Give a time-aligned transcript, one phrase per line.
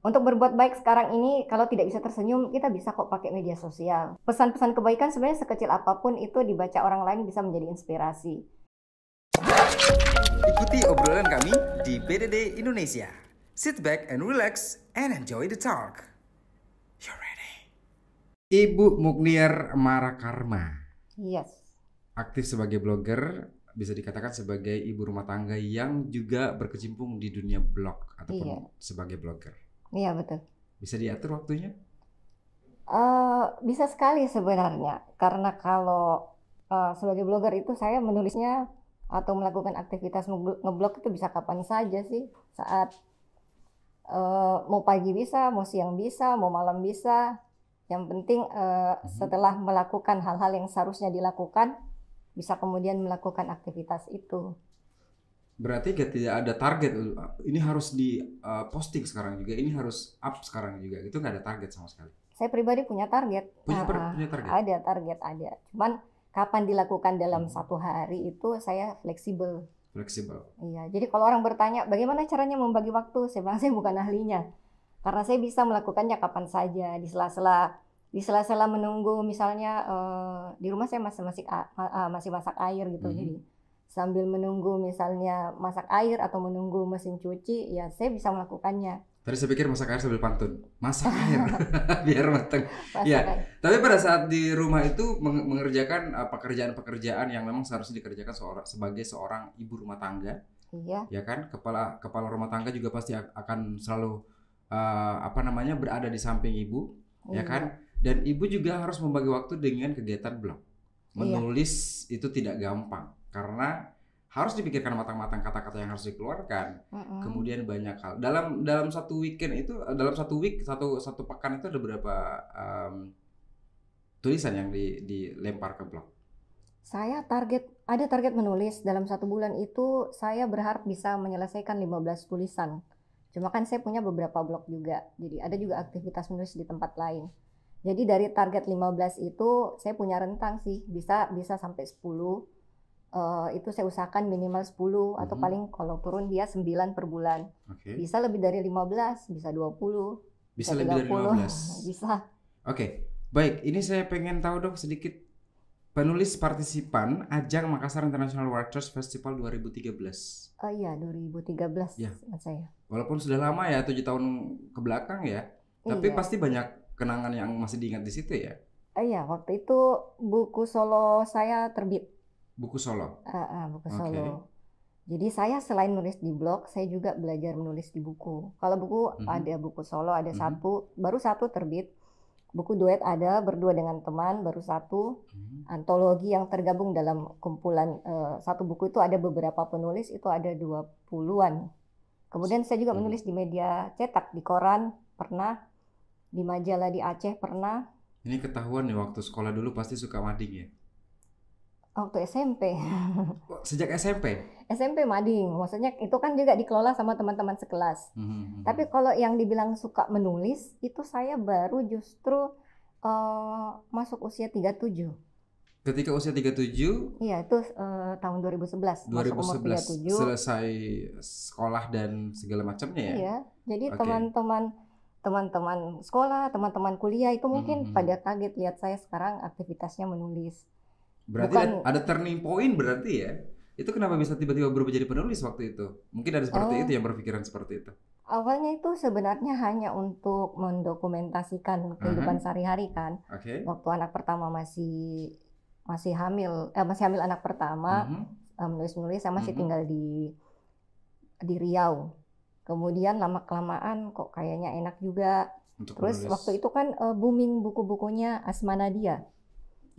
[0.00, 4.16] Untuk berbuat baik sekarang ini, kalau tidak bisa tersenyum, kita bisa kok pakai media sosial.
[4.24, 8.40] Pesan-pesan kebaikan sebenarnya sekecil apa pun itu dibaca orang lain bisa menjadi inspirasi.
[10.40, 11.52] Ikuti obrolan kami
[11.84, 13.12] di PDD Indonesia.
[13.52, 16.00] Sit back and relax and enjoy the talk.
[17.04, 17.52] You ready?
[18.48, 20.80] Ibu Mukniar Marakarma,
[21.20, 21.52] Yes.
[22.16, 28.16] aktif sebagai blogger, bisa dikatakan sebagai ibu rumah tangga yang juga berkecimpung di dunia blog
[28.16, 28.58] ataupun Iya.
[28.80, 29.52] sebagai blogger.
[29.92, 30.40] Iya betul.
[30.80, 31.70] Bisa diatur waktunya?
[32.98, 36.04] Eh, bisa sekali sebenarnya, karena kalau
[36.74, 38.50] eh, sebagai blogger itu saya menulisnya
[39.18, 42.22] atau melakukan aktivitas nge- ngeblog itu bisa kapan saja sih,
[42.58, 42.88] saat
[44.16, 47.38] eh, mau pagi bisa, mau siang bisa, mau malam bisa.
[47.92, 49.10] Yang penting eh, Mhm.
[49.18, 51.68] setelah melakukan hal-hal yang seharusnya dilakukan,
[52.38, 54.40] bisa kemudian melakukan aktivitas itu.
[55.60, 56.92] Berarti tidak ada target.
[57.44, 59.52] Ini harus di uh, posting sekarang juga.
[59.52, 61.04] Ini harus up sekarang juga.
[61.04, 62.08] Itu nggak ada target sama sekali.
[62.32, 63.52] Saya pribadi punya target.
[63.68, 64.48] Punya, per- Ah, punya target.
[64.48, 65.50] Ada target ada.
[65.68, 66.00] Cuman
[66.32, 67.52] kapan dilakukan dalam Hmm.
[67.52, 69.68] satu hari itu saya fleksibel.
[69.92, 70.48] Fleksibel.
[70.56, 70.88] Iya.
[70.88, 74.48] Jadi kalau orang bertanya bagaimana caranya membagi waktu, saya bilang saya bukan ahlinya.
[75.04, 77.76] Karena saya bisa melakukannya kapan saja di sela-sela
[78.10, 81.44] di sela-sela menunggu misalnya eh, di rumah saya masih masih
[82.08, 83.06] masih masak air gitu.
[83.06, 83.16] Mhm.
[83.18, 83.34] Jadi
[83.90, 89.02] sambil menunggu misalnya masak air atau menunggu mesin cuci, ya saya bisa melakukannya.
[89.20, 90.62] Tadi saya pikir masak air sambil pantun.
[90.78, 91.42] Masak air
[92.06, 92.70] biar matang.
[92.70, 93.18] Masak Iya.
[93.26, 93.38] air.
[93.58, 98.64] Tapi pada saat di rumah itu meng- mengerjakan uh, pekerjaan-pekerjaan yang memang seharusnya dikerjakan seorang
[98.64, 100.38] sebagai seorang ibu rumah tangga,
[100.70, 101.10] Iya.
[101.10, 101.50] ya kan?
[101.50, 104.22] Kepala kepala rumah tangga juga pasti akan selalu
[104.70, 106.94] uh, apa namanya berada di samping ibu,
[107.26, 107.44] ya iya.
[107.44, 107.62] kan?
[108.00, 110.62] Dan ibu juga harus membagi waktu dengan kegiatan blog.
[111.18, 111.26] Iya.
[111.26, 113.90] Menulis itu tidak gampang karena
[114.30, 116.86] harus dipikirkan matang-matang kata-kata yang harus dikeluarkan.
[116.94, 117.20] Mm-mm.
[117.26, 118.22] Kemudian banyak hal.
[118.22, 122.14] Dalam dalam satu weekend itu dalam satu week satu satu pekan itu ada berapa
[122.54, 123.10] um,
[124.22, 126.06] tulisan yang di, dilempar ke blog.
[126.86, 132.86] Saya target ada target menulis dalam satu bulan itu saya berharap bisa menyelesaikan 15 tulisan.
[133.34, 135.10] Cuma kan saya punya beberapa blog juga.
[135.18, 137.26] Jadi ada juga aktivitas menulis di tempat lain.
[137.82, 142.59] Jadi dari target 15 itu saya punya rentang sih, bisa bisa sampai 10.
[143.10, 144.78] Eh, itu saya usahakan minimal 10
[145.18, 145.42] atau Mhm.
[145.42, 147.50] paling kalau turun dia 9 per bulan.
[147.66, 147.98] Oke.
[147.98, 150.22] Bisa lebih dari 15, bisa 20,
[150.54, 151.50] Bisa lebih dari 15.
[151.90, 152.22] Bisa.
[152.62, 153.10] Oke.
[153.28, 155.10] Baik, ini saya pengen tahu dong sedikit
[155.90, 160.54] penulis partisipan ajang Makassar International Writers Festival 2013.
[160.56, 162.14] Oh iya 2013 Ya.
[162.36, 162.70] saya.
[162.86, 164.24] Walaupun sudah lama ya, tujuh tahun
[164.70, 165.50] ke belakang ya,
[165.80, 166.14] tapi Iya.
[166.14, 168.54] pasti banyak kenangan yang masih diingat di situ ya.
[168.92, 169.78] Oh iya, waktu itu
[170.16, 172.06] buku solo saya terbit,
[172.60, 173.24] Buku solo.
[173.24, 174.52] Ah, ah, buku solo.
[175.08, 178.52] Jadi saya selain nulis di blog, saya juga belajar menulis di buku.
[178.60, 179.26] Kalau buku Mhm.
[179.26, 180.38] ada buku solo ada Mhm.
[180.38, 181.88] satu, baru satu terbit.
[182.50, 185.22] Buku duet ada berdua dengan teman baru satu.
[185.30, 185.62] Hmm.
[185.70, 191.70] Antologi yang tergabung dalam kumpulan eh, satu buku itu ada beberapa penulis itu ada 20-an.
[192.26, 193.02] Kemudian saya juga Hmm.
[193.02, 195.62] menulis di media cetak, di koran pernah,
[196.28, 197.86] di majalah di Aceh pernah,
[198.20, 200.66] Ini ketahuan nih waktu sekolah dulu pasti suka mading ya.
[202.00, 202.74] Waktu SMP.
[203.68, 204.40] Sejak SMP.
[204.66, 208.14] SMP mading, maksudnya itu kan juga dikelola sama teman-teman sekelas.
[208.14, 208.62] Hmm.
[208.62, 212.54] Tapi kalau yang dibilang suka menulis, itu saya baru justru
[213.00, 215.10] eh, masuk usia 37.
[215.80, 220.12] ketika usia 37 Iya, itu eh, tahun 2011, masuk umur 2011 37.
[220.12, 220.66] selesai
[221.18, 223.16] sekolah dan segala macamnya ya.
[223.16, 223.98] Iya, jadi Oke.
[223.98, 224.62] teman-teman
[225.20, 227.92] teman-teman sekolah, teman-teman kuliah itu mungkin Mhm.
[227.92, 230.64] pada kaget lihat saya sekarang aktivitasnya menulis.
[231.30, 233.32] Berarti Bukan- ada, ada turning point berarti ya.
[233.72, 235.86] Itu kenapa bisa tiba-tiba berubah jadi penulis waktu itu?
[236.10, 236.82] Mungkin ada seperti Oh.
[236.82, 237.92] itu yang berpikiran seperti itu.
[238.26, 243.22] Awalnya itu sebenarnya hanya untuk mendokumentasikan kehidupan sehari-hari kan.
[243.28, 243.62] Oke.
[243.64, 245.32] waktu anak pertama masih
[245.82, 248.06] masih hamil eh, masih hamil anak pertama
[248.54, 249.58] eh, menulis-menulis saya masih Mhm.
[249.58, 250.30] tinggal di
[251.40, 252.14] di Riau
[252.62, 256.30] kemudian lama kelamaan kok kayaknya enak juga Untuk terus menulis.
[256.30, 259.24] waktu itu kan eh, booming buku-bukunya Asma Nadia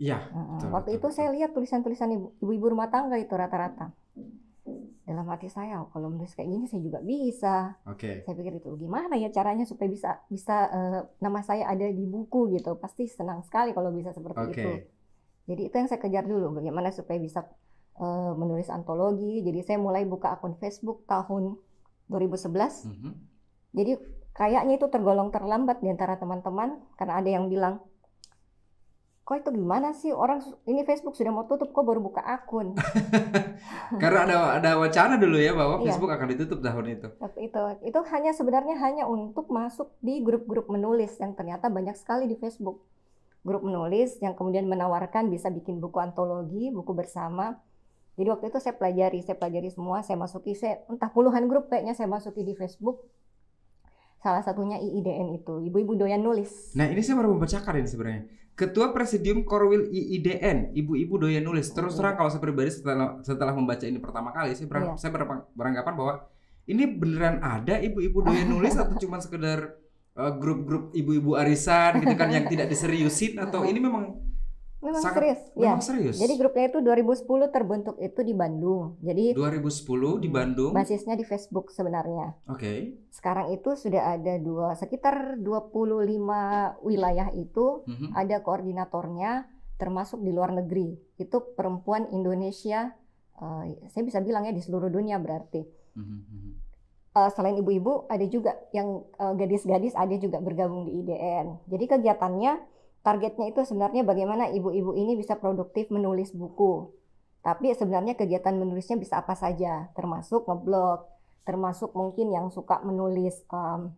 [0.02, 0.18] Iya.
[0.26, 1.14] Betul, waktu betul, itu betul.
[1.14, 3.94] saya lihat tulisan-tulisan ibu- ibu-ibu rumah tangga itu rata-rata
[5.02, 8.22] dalam hati saya oh, kalau menulis kayak gini saya juga bisa Oke.
[8.22, 12.54] saya pikir itu gimana ya caranya supaya bisa bisa eh, nama saya ada di buku
[12.54, 14.54] gitu pasti senang sekali kalau bisa seperti Oke.
[14.54, 14.70] itu
[15.44, 17.44] jadi itu yang saya kejar dulu bagaimana supaya bisa
[17.98, 21.58] eh, menulis antologi jadi saya mulai buka akun Facebook tahun
[22.06, 23.10] 2011 Mhm.
[23.74, 23.92] jadi
[24.32, 27.82] kayaknya itu tergolong terlambat di antara teman-teman karena ada yang bilang
[29.22, 30.10] kok itu gimana sih?
[30.10, 32.74] Orang ini Facebook sudah mau tutup kok baru buka akun?
[34.02, 35.94] Karena ada ada wacana dulu ya bahwa Iya.
[35.94, 37.08] Facebook akan ditutup tahun itu.
[37.38, 42.34] Itu itu hanya sebenarnya hanya untuk masuk di grup-grup menulis yang ternyata banyak sekali di
[42.34, 42.82] Facebook.
[43.42, 47.58] Grup menulis yang kemudian menawarkan bisa bikin buku antologi buku bersama.
[48.14, 51.96] Jadi waktu itu saya pelajari saya pelajari semua saya masuki saya entah puluhan grup kayaknya
[51.96, 53.00] saya masuki di Facebook
[54.22, 58.22] salah satunya IIDN itu ibu-ibu doyan nulis Nah ini saya baru membacakan ini sebenarnya.
[58.52, 61.68] Ketua Presidium Korwil IIDN, ibu-ibu doyan nulis.
[61.68, 65.00] Terus terang kalau saya pribadi setelah setelah membaca ini pertama kali, saya, berang- Iya.
[65.00, 66.14] saya berang- beranggapan bahwa
[66.64, 69.74] ini beneran ada ibu-ibu doyan nulis atau cuma sekedar
[70.14, 74.20] uh, grup-grup ibu-ibu arisan gitu kan yang tidak diseriusin atau ini memang
[74.82, 76.16] memang sangat serius ya memang serius.
[76.18, 80.70] jadi grupnya itu 2010 terbentuk itu di Bandung jadi 2010 di Bandung.
[80.70, 80.76] Oke.
[80.76, 82.34] basisnya di Facebook sebenarnya
[83.08, 86.02] Sekarang itu sudah ada dua sekitar 25
[86.82, 88.12] wilayah itu Mhm.
[88.12, 90.94] ada koordinatornya termasuk di luar negeri.
[91.16, 92.94] Itu perempuan Indonesia
[93.34, 95.62] eh, saya bisa bilang ya di seluruh dunia berarti.
[95.94, 96.50] Mhm, mhm.
[97.12, 101.60] Eh, selain ibu-ibu ada juga yang eh, gadis-gadis ada juga bergabung di IDN.
[101.66, 102.52] Jadi kegiatannya
[103.02, 106.90] targetnya itu sebenarnya bagaimana ibu-ibu ini bisa produktif menulis buku.
[107.42, 111.10] Tapi sebenarnya kegiatan menulisnya bisa apa saja, termasuk ngeblog,
[111.42, 113.90] termasuk mungkin yang suka menulis em,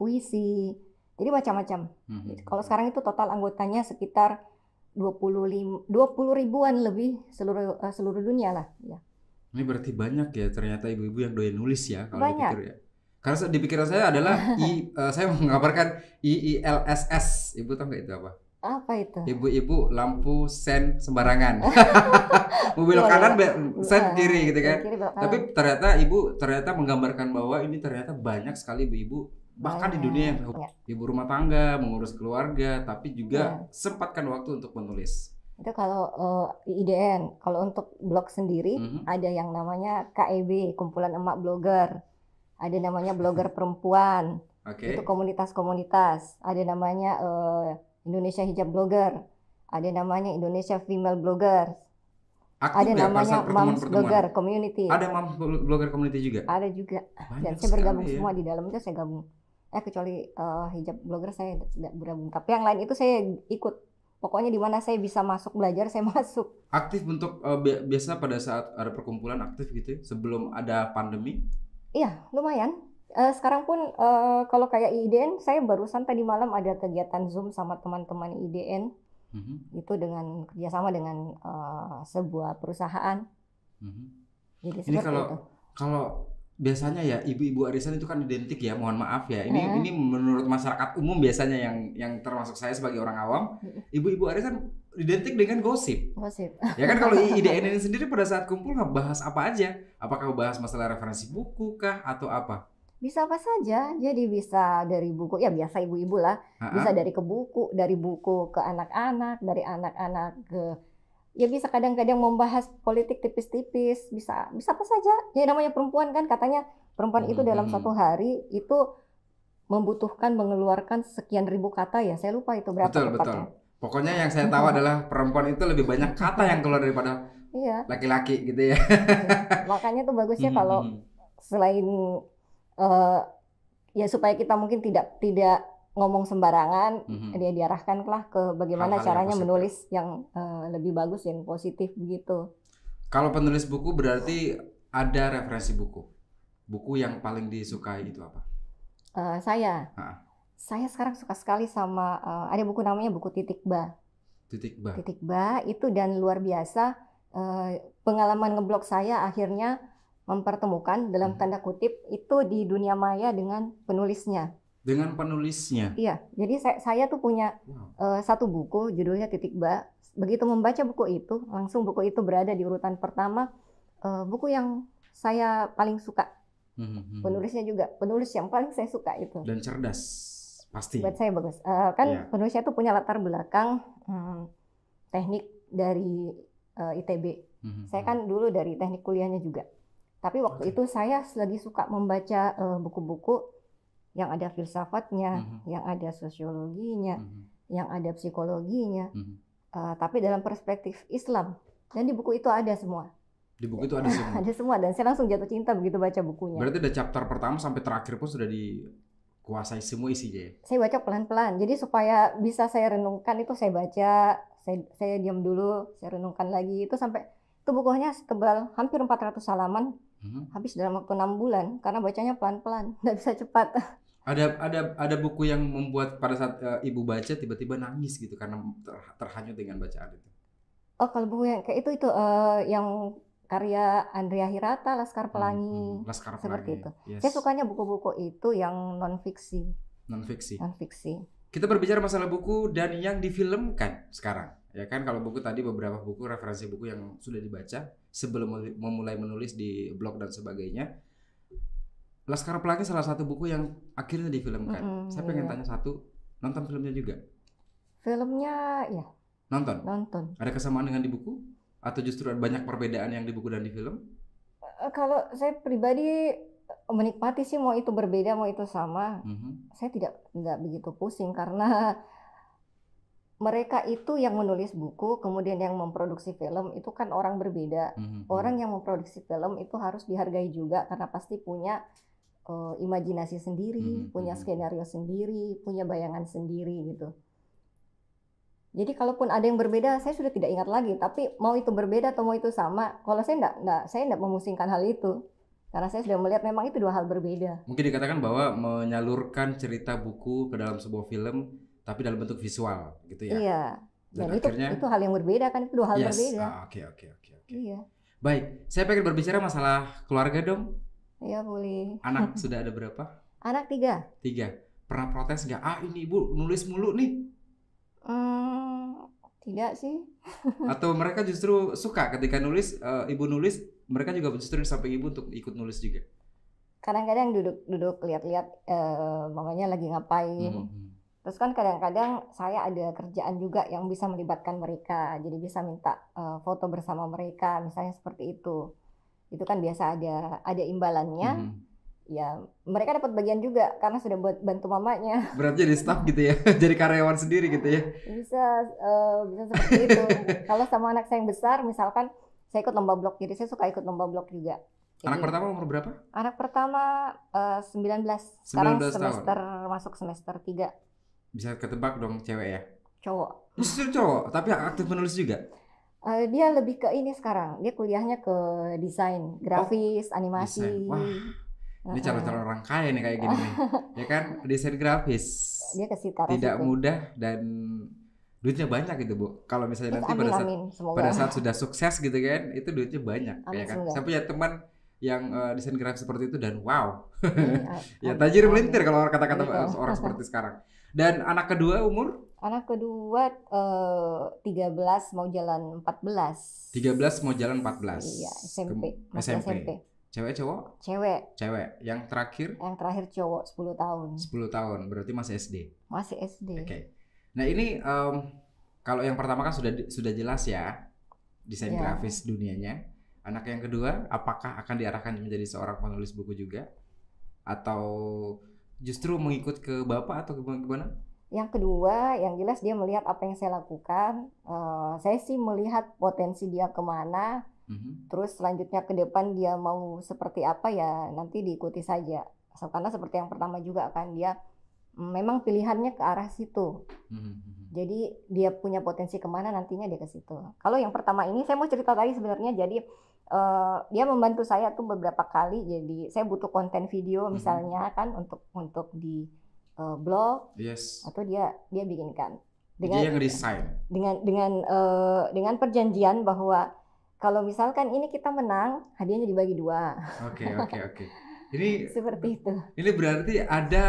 [0.00, 0.72] puisi.
[1.20, 1.92] Jadi macam-macam.
[2.08, 2.48] Mhm.
[2.48, 4.40] Kalau sekarang itu total anggotanya sekitar
[4.96, 8.98] 25 20 ribuan lebih seluruh eh, seluruh dunia lah ya.
[9.52, 12.50] Ini berarti banyak ya ternyata ibu-ibu yang doyan nulis ya kalau Banyak.
[12.54, 12.76] dipikir ya.
[13.20, 14.34] Karena di pikiran saya adalah
[14.64, 17.56] I, eh, saya mengabarkan IILSS.
[17.60, 18.30] Ibu tahu nggak itu apa?
[18.60, 19.20] Apa itu?
[19.24, 21.64] Ibu-ibu lampu sen sembarangan.
[22.76, 23.36] Mobil kanan
[23.80, 24.78] sen kiri gitu kan.
[24.84, 24.96] kiri.
[25.00, 30.38] Tapi ternyata ibu ternyata menggambarkan bahwa ini ternyata banyak sekali ibu-ibu bahkan di dunia yang
[30.48, 30.72] banyak.
[30.88, 33.68] ibu rumah tangga mengurus keluarga tapi juga Iya.
[33.68, 35.36] sempatkan waktu untuk menulis.
[35.60, 39.04] Itu kalau eh, IDN, kalau untuk blog sendiri Mhm.
[39.04, 42.00] ada yang namanya KEB, kumpulan emak blogger.
[42.60, 44.92] Ada namanya blogger perempuan, Oke.
[44.92, 46.36] itu komunitas-komunitas.
[46.40, 47.68] Ada namanya eh,
[48.04, 49.24] Indonesia Hijab Blogger.
[49.66, 51.72] Ada namanya Indonesia Female Blogger.
[52.60, 53.80] Aktif Ada namanya Moms?
[53.82, 54.84] Blogger Community.
[54.84, 56.44] Ada moms blogger community juga.
[56.44, 57.00] Ada juga.
[57.08, 58.12] Banyak Dan saya bergabung ya.
[58.12, 59.24] semua di dalam itu saya gabung.
[59.70, 62.28] Eh kecuali eh, hijab blogger saya tidak bergabung.
[62.28, 63.74] Tapi yang lain itu saya ikut.
[64.20, 66.52] Pokoknya di mana saya bisa masuk belajar saya masuk.
[66.68, 67.32] aktif untuk
[67.64, 71.40] bi- biasa pada saat ada perkumpulan aktif gitu ya, sebelum ada pandemi
[71.92, 72.70] Iya, lumayan.
[73.10, 77.74] Eh, sekarang pun eh, kalau kayak IDN, saya barusan tadi malam ada kegiatan Zoom sama
[77.82, 78.94] teman-teman IDN
[79.30, 83.26] Mhm, itu dengan kerjasama dengan eh, sebuah perusahaan.
[83.82, 84.04] mhm.
[84.62, 85.36] Jadi Ini seperti kalau itu.
[85.74, 86.04] kalau
[86.60, 89.80] biasanya ya ibu-ibu arisan itu kan identik ya mohon maaf ya ini Heeh.
[89.80, 93.42] ini menurut masyarakat umum biasanya yang yang termasuk saya sebagai orang awam
[93.88, 96.60] ibu-ibu arisan identik dengan gosip Gosip.
[96.76, 100.92] ya kan kalau IDN ini sendiri pada saat kumpul ngebahas apa aja apakah bahas masalah
[100.92, 102.68] referensi buku kah atau apa
[103.00, 103.96] Bisa apa saja.
[103.96, 106.36] Jadi bisa dari buku, ya biasa ibu-ibu lah.
[106.60, 110.62] Bisa dari ke buku, dari buku ke anak-anak, dari anak-anak ke
[111.40, 115.14] ya bisa kadang-kadang membahas politik tipis-tipis, bisa bisa apa saja.
[115.32, 119.00] Ya namanya perempuan kan katanya perempuan itu dalam satu hari itu
[119.72, 122.20] membutuhkan mengeluarkan sekian ribu kata ya.
[122.20, 123.24] Saya lupa itu berapa betul betul.
[123.24, 123.46] Tepatnya.
[123.80, 128.46] pokoknya yang saya tahu adalah perempuan itu lebih banyak kata yang keluar daripada Iya, laki-laki
[128.46, 128.78] gitu ya.
[129.72, 130.86] Makanya tuh bagusnya kalau
[131.40, 131.82] selain
[132.78, 133.20] eh,
[133.96, 135.66] ya supaya kita mungkin tidak tidak
[136.00, 137.36] ngomong sembarangan, Mhm.
[137.36, 142.48] dia diarahkan lah ke bagaimana Hal-hal caranya menulis yang eh, lebih bagus dan positif begitu.
[143.06, 144.56] Kalau penulis buku berarti
[144.88, 146.00] ada referensi buku.
[146.64, 148.40] Buku yang paling disukai itu apa?
[149.12, 150.24] Eh, saya, Ah.
[150.56, 153.92] saya sekarang suka sekali sama eh, ada buku namanya buku Titik Ba.
[154.48, 154.96] Titik bah.
[154.96, 156.96] Titik Ba itu dan luar biasa
[157.30, 157.70] eh,
[158.02, 159.78] pengalaman ngeblog saya akhirnya
[160.26, 161.38] mempertemukan dalam Hmm.
[161.38, 164.54] tanda kutip itu di dunia maya dengan penulisnya.
[164.80, 165.92] Dengan penulisnya.
[165.94, 168.16] Iya, jadi saya, saya tuh punya Wow.
[168.16, 169.84] eh, satu buku judulnya Titik Ba.
[170.12, 173.52] Begitu membaca buku itu, langsung buku itu berada di urutan pertama.
[174.00, 176.24] eh, buku yang saya paling suka,
[176.80, 177.20] Mhm, mhm.
[177.20, 179.44] penulisnya juga penulis yang paling saya suka itu.
[179.44, 180.00] Dan cerdas.
[180.72, 181.04] Pasti.
[181.04, 181.60] Buat saya bagus.
[181.60, 182.22] Eh, kan Iya.
[182.32, 184.48] penulisnya tuh punya latar belakang hmm,
[185.10, 186.32] teknik dari
[186.72, 187.24] eh, ITB.
[187.60, 189.68] Mhm, Saya kan dulu dari teknik kuliahnya juga.
[190.18, 190.72] Tapi waktu Oke.
[190.72, 193.36] itu saya lagi suka membaca buku-buku
[194.12, 195.58] yang ada filsafatnya, Mhm.
[195.66, 199.34] yang ada sosiologinya, mhm, yang ada psikologinya, mhm.
[199.70, 201.54] eh, tapi dalam perspektif Islam.
[201.90, 203.10] Dan di buku itu ada semua,
[203.54, 204.38] Di buku itu ada semua.
[204.40, 204.76] ada semua.
[204.78, 206.58] Dan saya langsung jatuh cinta begitu baca bukunya.
[206.58, 210.52] Berarti ada chapter pertama sampai terakhir pun sudah dikuasai semua isinya ya.
[210.64, 211.58] Saya baca pelan-pelan.
[211.58, 214.10] Jadi supaya bisa saya renungkan itu saya baca
[214.60, 217.24] saya saya diam dulu saya renungkan lagi itu sampai
[217.60, 220.52] itu bukunya tebal hampir 400 halaman Mhm.
[220.52, 223.72] habis dalam waktu enam bulan karena bacanya pelan-pelan nggak bisa cepat
[224.20, 228.60] Ada ada ada buku yang membuat pada saat eh, ibu baca tiba-tiba nangis gitu karena
[228.80, 230.28] ter- terhanyut dengan bacaan itu.
[230.96, 235.88] oh kalau buku yang kayak itu itu eh, yang karya Andrea Hirata Laskar Hmm, Pelangi
[235.96, 236.80] hmm, Laskar seperti Pelangi.
[236.84, 236.90] itu.
[237.08, 237.20] Yes.
[237.24, 239.72] saya sukanya buku-buku itu yang non fiksi
[240.06, 240.60] non fiksi.
[240.60, 241.16] non fiksi
[241.48, 244.54] Kita berbicara masalah buku dan yang difilmkan sekarang.
[244.70, 249.18] Ya kan kalau buku tadi beberapa buku referensi buku yang sudah dibaca sebelum mul- memulai
[249.18, 250.94] menulis di blog dan sebagainya.
[252.30, 254.78] Laskar Pelangi salah satu buku yang akhirnya difilmkan.
[254.78, 255.50] Mm-mm, Saya pengen iya.
[255.50, 256.06] tanya satu,
[256.38, 257.18] nonton filmnya juga?
[258.00, 259.04] filmnya ya
[259.52, 259.84] Nonton.
[259.84, 261.36] nonton Ada kesamaan dengan di buku?
[261.84, 264.00] Atau justru ada banyak perbedaan yang di buku dan di film?
[264.80, 266.32] Eh, kalau saya pribadi
[266.88, 269.74] menikmati sih mau itu berbeda mau itu sama Mhm.
[269.74, 271.98] saya tidak nggak begitu pusing karena
[273.40, 278.28] mereka itu yang menulis buku kemudian yang memproduksi film itu kan orang berbeda Mhm.
[278.28, 281.80] orang yang memproduksi film itu harus dihargai juga karena pasti punya
[282.44, 284.40] eh, imajinasi sendiri Mhm, punya mhm.
[284.42, 287.16] skenario sendiri punya bayangan sendiri gitu
[288.70, 292.22] jadi kalaupun ada yang berbeda saya sudah tidak ingat lagi tapi mau itu berbeda atau
[292.22, 295.12] mau itu sama kalau saya enggak, enggak saya enggak memusingkan hal itu
[295.70, 300.50] karena saya sudah melihat memang itu dua hal berbeda Mungkin dikatakan bahwa menyalurkan cerita buku
[300.50, 303.34] ke dalam sebuah film tapi dalam bentuk visual gitu ya.
[303.34, 303.62] iya
[304.08, 306.10] Dan dan, itu akhirnya- itu hal yang berbeda kan itu dua hal Yes.
[306.12, 307.50] berbeda Ah, Oke, oke, oke, oke.
[307.50, 307.78] iya
[308.18, 310.76] Baik, saya pengen berbicara masalah keluarga dong.
[311.18, 313.22] iya boleh Anak sudah ada berapa?
[313.40, 314.52] anak tiga Tiga.
[314.84, 315.58] Pernah protes nggak?
[315.58, 317.30] Ah ini ibu nulis mulu nih.
[318.02, 319.06] hmm,
[319.40, 320.02] tidak sih
[320.68, 323.56] Atau mereka justru suka ketika nulis, eh, ibu nulis,
[323.86, 326.02] mereka juga justru samping ibu untuk ikut nulis juga.
[326.78, 330.89] kadang-kadang duduk-duduk lihat-lihat eh, mamanya lagi ngapain Mhm.
[331.30, 336.38] Terus kan kadang-kadang saya ada kerjaan juga yang bisa melibatkan mereka jadi bisa minta eh,
[336.40, 338.74] foto bersama mereka misalnya seperti itu
[339.28, 341.50] itu kan biasa ada ada imbalannya Mhm.
[342.10, 342.34] ya
[342.66, 346.74] mereka dapat bagian juga karena sudah buat bantu mamanya Berat jadi staff gitu ya, jadi
[346.74, 347.80] karyawan sendiri gitu ya.
[348.10, 348.42] bisa
[348.76, 350.02] eh, bisa seperti itu
[350.42, 352.10] kalau sama anak saya yang besar misalkan
[352.48, 354.58] saya ikut lomba blog jadi saya suka ikut lomba blog juga
[355.00, 355.90] Anak Jadi, pertama umur berapa?
[356.12, 356.82] anak pertama
[357.30, 358.02] eh, 19
[358.42, 358.92] sekarang 19 tahun.
[358.92, 359.38] semester
[359.70, 360.89] masuk semester 3
[361.30, 362.60] Bisa ketebak dong cewek ya.
[363.00, 365.36] cowok Justru cowok, tapi aktif menulis juga.
[366.00, 368.36] Eh, dia lebih ke ini sekarang dia kuliahnya ke
[368.78, 370.88] desain grafis animasi desain.
[370.88, 371.00] Wah,
[371.80, 372.02] Ini Heeh.
[372.04, 373.52] calon-calon orang kaya nih kayak gini nih.
[374.00, 375.24] ya kan, desain grafis.
[375.70, 376.60] dia ke Tidak situ.
[376.60, 377.38] mudah dan
[378.38, 379.26] duitnya banyak gitu, Bu.
[379.44, 382.68] Kalau misalnya nanti amin pada saat amin semoga pada saat sudah sukses gitu kan, itu
[382.68, 383.76] duitnya banyak Amin, ya kan.
[383.80, 383.92] semoga.
[383.92, 384.50] Saya punya teman
[385.00, 389.42] yang eh, desain grafis seperti itu dan wow, Ini, a- ya tajir melintir kalau kata-kata
[389.42, 389.72] Iya.
[389.74, 390.60] orang seperti sekarang.
[390.90, 394.76] Dan anak kedua umur anak kedua eh, 13
[395.12, 398.00] mau jalan 14 13 mau jalan 14.
[398.14, 399.48] iya SMP SMP.
[399.48, 399.70] SMP
[400.10, 400.60] Cewek cowok?
[400.80, 401.68] cewek Cewek.
[401.80, 405.56] Yang terakhir yang terakhir cowok 10 tahun 10 tahun, berarti masih SD.
[405.86, 406.78] masih SD Oke.
[407.30, 408.14] Nah ini em,
[408.80, 410.90] kalau yang pertama kan sudah sudah jelas ya
[411.40, 411.94] desain Ya.
[411.94, 412.89] grafis dunianya.
[413.20, 416.68] Anak yang kedua, apakah akan diarahkan menjadi seorang penulis buku juga,
[417.44, 417.84] atau
[418.80, 420.88] justru mengikut ke bapak atau ke gimana?
[421.30, 424.28] yang kedua yang jelas dia melihat apa yang saya lakukan.
[424.44, 427.46] Eh, saya sih melihat potensi dia ke mana.
[427.70, 428.10] Mhm.
[428.10, 432.26] terus selanjutnya ke depan dia mau seperti apa ya nanti diikuti saja.
[432.58, 434.42] So, karena seperti yang pertama juga kan dia
[434.98, 436.82] mm, memang pilihannya ke arah situ.
[437.14, 437.64] Mhm, mhm.
[437.70, 440.34] jadi dia punya potensi ke mana nantinya dia ke situ.
[440.58, 442.58] Kalau yang pertama ini saya mau cerita tadi sebenarnya.
[442.58, 442.82] Jadi
[443.30, 447.32] eh, dia membantu saya tuh beberapa kali jadi saya butuh konten video Mhm.
[447.32, 449.24] misalnya kan untuk untuk di
[449.72, 451.02] eh, blog Yes.
[451.04, 452.36] atau dia dia bikinkan
[452.76, 453.76] Dia yang desain.
[453.86, 456.72] dengan dengan eh, dengan perjanjian bahwa
[457.16, 459.92] kalau misalkan ini kita menang hadiahnya dibagi dua
[460.26, 461.04] Oke oke oke.
[461.50, 463.84] Ini seperti itu ini berarti ada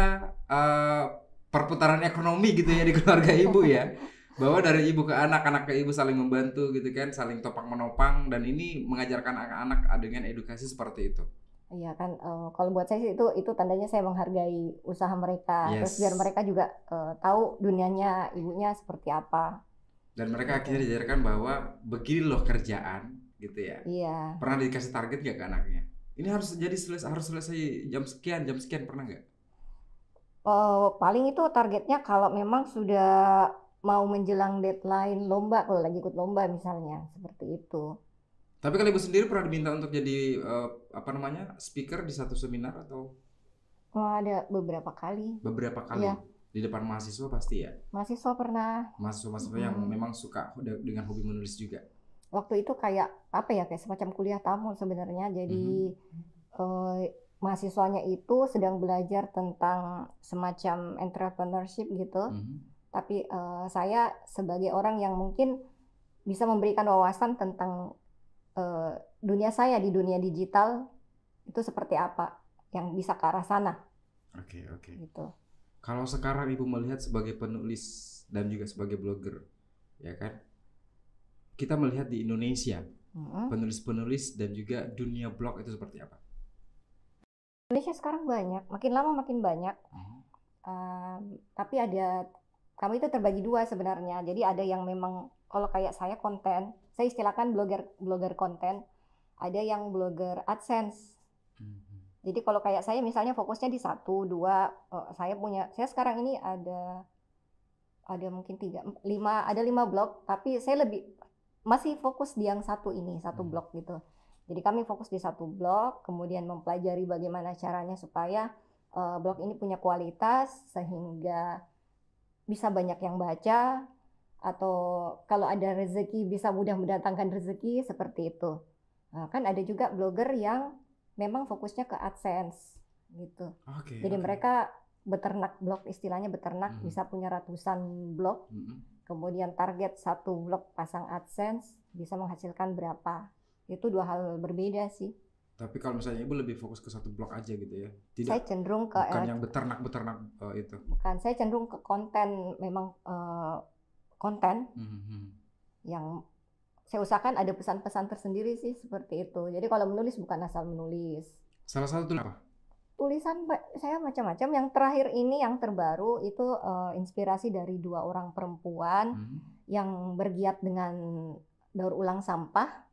[0.46, 1.04] eh,
[1.48, 3.84] perputaran ekonomi gitu ya di keluarga ibu ya.
[4.40, 8.14] Bahwa dari ibu ke anak, anak ke ibu saling membantu gitu kan, saling topang menopang
[8.32, 11.24] dan ini mengajarkan anak-anak dengan edukasi seperti itu.
[11.76, 14.60] Iya kan eh, kalau buat saya sih itu itu tandanya saya menghargai
[14.92, 15.98] usaha mereka terus Yes.
[16.00, 19.44] biar mereka juga eh, tahu dunianya ibunya seperti apa
[20.18, 20.60] Dan mereka Gitu.
[20.60, 21.52] akhirnya diajarkan bahwa
[21.92, 23.02] begini loh kerjaan
[23.44, 23.78] gitu ya.
[23.84, 25.82] iya Pernah dikasih target gak ke anaknya?
[26.18, 27.58] Ini harus jadi selesai harus selesai
[27.92, 29.22] jam sekian, jam sekian pernah nggak?
[30.52, 33.06] Eh, paling itu targetnya kalau memang sudah
[33.82, 37.98] mau menjelang deadline lomba kalau lagi ikut lomba misalnya seperti itu
[38.58, 42.78] Tapi kalau ibu sendiri pernah diminta untuk jadi eh, apa namanya speaker di satu seminar
[42.80, 43.14] atau
[43.92, 46.06] Oh, ada beberapa kali beberapa kali?
[46.06, 46.16] Iya.
[46.48, 49.88] di depan mahasiswa pasti ya Mahasiswa pernah mahasiswa-mahasiswa yang Mm.
[49.88, 51.80] memang suka de- dengan hobi menulis juga
[52.28, 55.28] waktu itu kayak apa ya kayak semacam kuliah tamu sebenarnya.
[55.28, 55.92] Jadi
[56.54, 57.02] eh,
[57.38, 59.80] mahasiswanya itu sedang belajar tentang
[60.18, 62.32] semacam entrepreneurship gitu.
[62.32, 62.71] Mhm.
[62.92, 65.58] Tapi eh, saya sebagai orang yang mungkin
[66.22, 67.96] bisa memberikan wawasan tentang
[68.54, 70.86] eh, dunia saya di dunia digital
[71.46, 72.38] itu seperti apa
[72.70, 73.74] yang bisa ke arah sana
[74.38, 75.24] oke oke gitu.
[75.82, 79.42] kalau sekarang ibu melihat sebagai penulis dan juga sebagai blogger
[79.98, 80.38] ya kan
[81.58, 82.82] kita melihat di Indonesia
[83.12, 83.52] Mm-mm.
[83.52, 86.16] penulis-penulis dan juga dunia blog itu seperti apa
[87.72, 89.72] Indonesia sekarang banyak, makin lama makin banyak.
[89.96, 90.18] Mhm.
[90.60, 91.22] Um,
[91.56, 92.28] tapi ada
[92.82, 94.26] kami itu terbagi dua sebenarnya.
[94.26, 98.82] Jadi ada yang memang kalau kayak saya konten, saya istilahkan blogger blogger konten.
[99.38, 101.14] Ada yang blogger AdSense.
[101.62, 102.26] Mhm.
[102.26, 106.34] Jadi kalau kayak saya misalnya fokusnya di satu, dua, eh, saya punya, saya sekarang ini
[106.42, 107.06] ada
[108.10, 111.06] ada mungkin tiga, lima, ada lima blog, tapi saya lebih
[111.62, 113.50] masih fokus di yang satu ini, satu Hmm.
[113.54, 114.02] blog gitu.
[114.50, 118.50] Jadi kami fokus di satu blog, kemudian mempelajari bagaimana caranya supaya
[118.92, 121.62] eh, blog ini punya kualitas sehingga
[122.52, 123.88] bisa banyak yang baca
[124.44, 124.74] atau
[125.24, 128.60] kalau ada rezeki bisa mudah mendatangkan rezeki seperti itu.
[129.16, 130.76] Nah, kan ada juga blogger yang
[131.16, 132.76] memang fokusnya ke AdSense
[133.12, 133.56] gitu.
[133.64, 134.24] oke Jadi oke.
[134.24, 134.68] mereka
[135.04, 136.82] beternak blog istilahnya beternak Mhm.
[136.84, 137.78] bisa punya ratusan
[138.14, 139.04] blog, Mhm.
[139.04, 143.28] kemudian target satu blog pasang AdSense bisa menghasilkan berapa.
[143.68, 145.12] Itu dua hal berbeda sih.
[145.62, 148.84] Tapi kalau misalnya ibu lebih fokus ke satu blog aja gitu ya Saya tidak cenderung
[148.86, 152.28] ke bukan yang beternak-beternak eh, itu bukan, saya cenderung ke konten
[152.58, 153.56] memang eh,
[154.16, 155.22] konten Mhm.
[155.84, 156.26] yang
[156.82, 159.48] saya usahakan ada pesan-pesan tersendiri sih seperti itu.
[159.48, 161.24] Jadi kalau menulis bukan asal menulis.
[161.64, 162.36] salah satu tuh apa
[162.92, 164.48] Tulisan saya macam-macam.
[164.52, 169.38] Yang terakhir ini yang terbaru itu eh, inspirasi dari dua orang perempuan Mhm.
[169.66, 170.94] yang bergiat dengan
[171.72, 172.86] daur ulang sampah.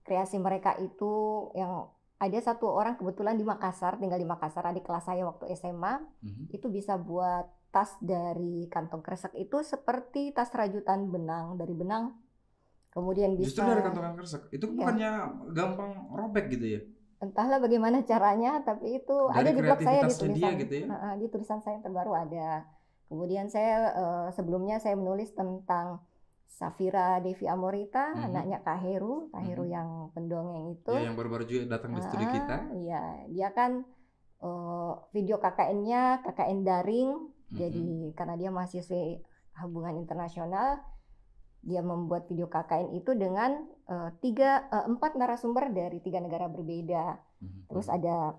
[0.00, 1.12] Kreasi mereka itu
[1.54, 1.86] yang
[2.18, 6.44] ada satu orang kebetulan di Makassar, tinggal di Makassar, adik kelas saya waktu SMA, Mhm.
[6.54, 12.14] itu bisa buat tas dari kantong kresek itu seperti tas rajutan benang dari benang.
[12.94, 14.74] Kemudian bisa justru dari kantongan kresek itu Iya.
[14.78, 15.10] bukannya
[15.50, 16.82] gampang robek gitu ya
[17.24, 20.74] entahlah bagaimana caranya, tapi itu Dari ada di blog saya di kreativitasnya dia tulisan gitu
[20.76, 20.86] ya?
[21.16, 22.48] Di tulisan saya yang terbaru ada.
[23.08, 26.04] Kemudian saya eh, sebelumnya saya menulis tentang
[26.46, 28.24] Safira Devi Amorita, Mhm.
[28.30, 29.72] anaknya Kak Heru, Kak Heru Mhm.
[29.72, 30.92] yang pendongeng itu.
[30.92, 33.84] ya yang baru-baru juga datang di studi Ah, kita Iya, dia kan
[34.38, 37.10] eh, video KKN-nya KKN daring.
[37.48, 37.56] Mhm.
[37.56, 39.00] Jadi karena dia mahasiswa
[39.64, 40.84] hubungan internasional,
[41.60, 47.18] dia membuat video KKN itu dengan eh, tiga eh, empat narasumber dari tiga negara berbeda.
[47.40, 47.68] Mhm.
[47.68, 48.36] Terus ada